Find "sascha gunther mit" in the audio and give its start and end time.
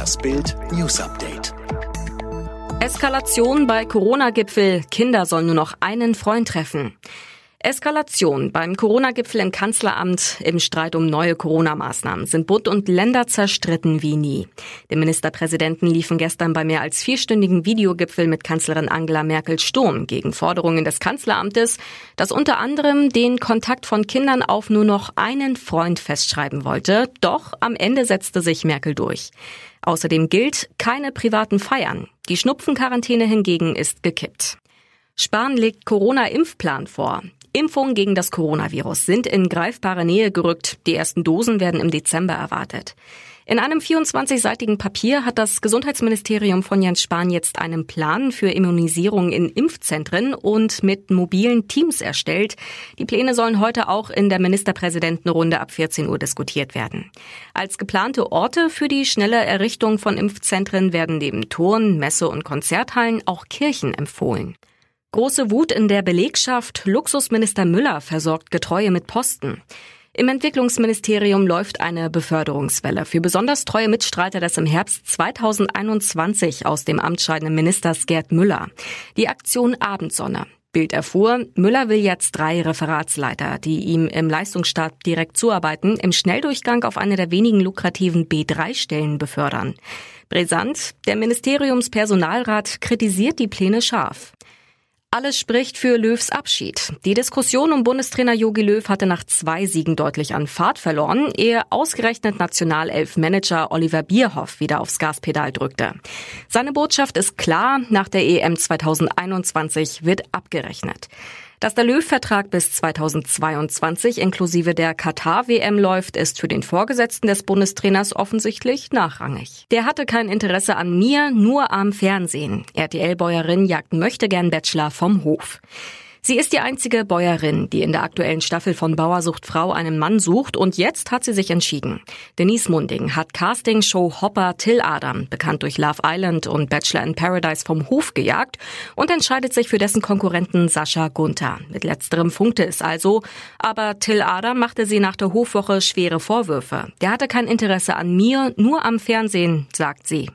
140.68-141.84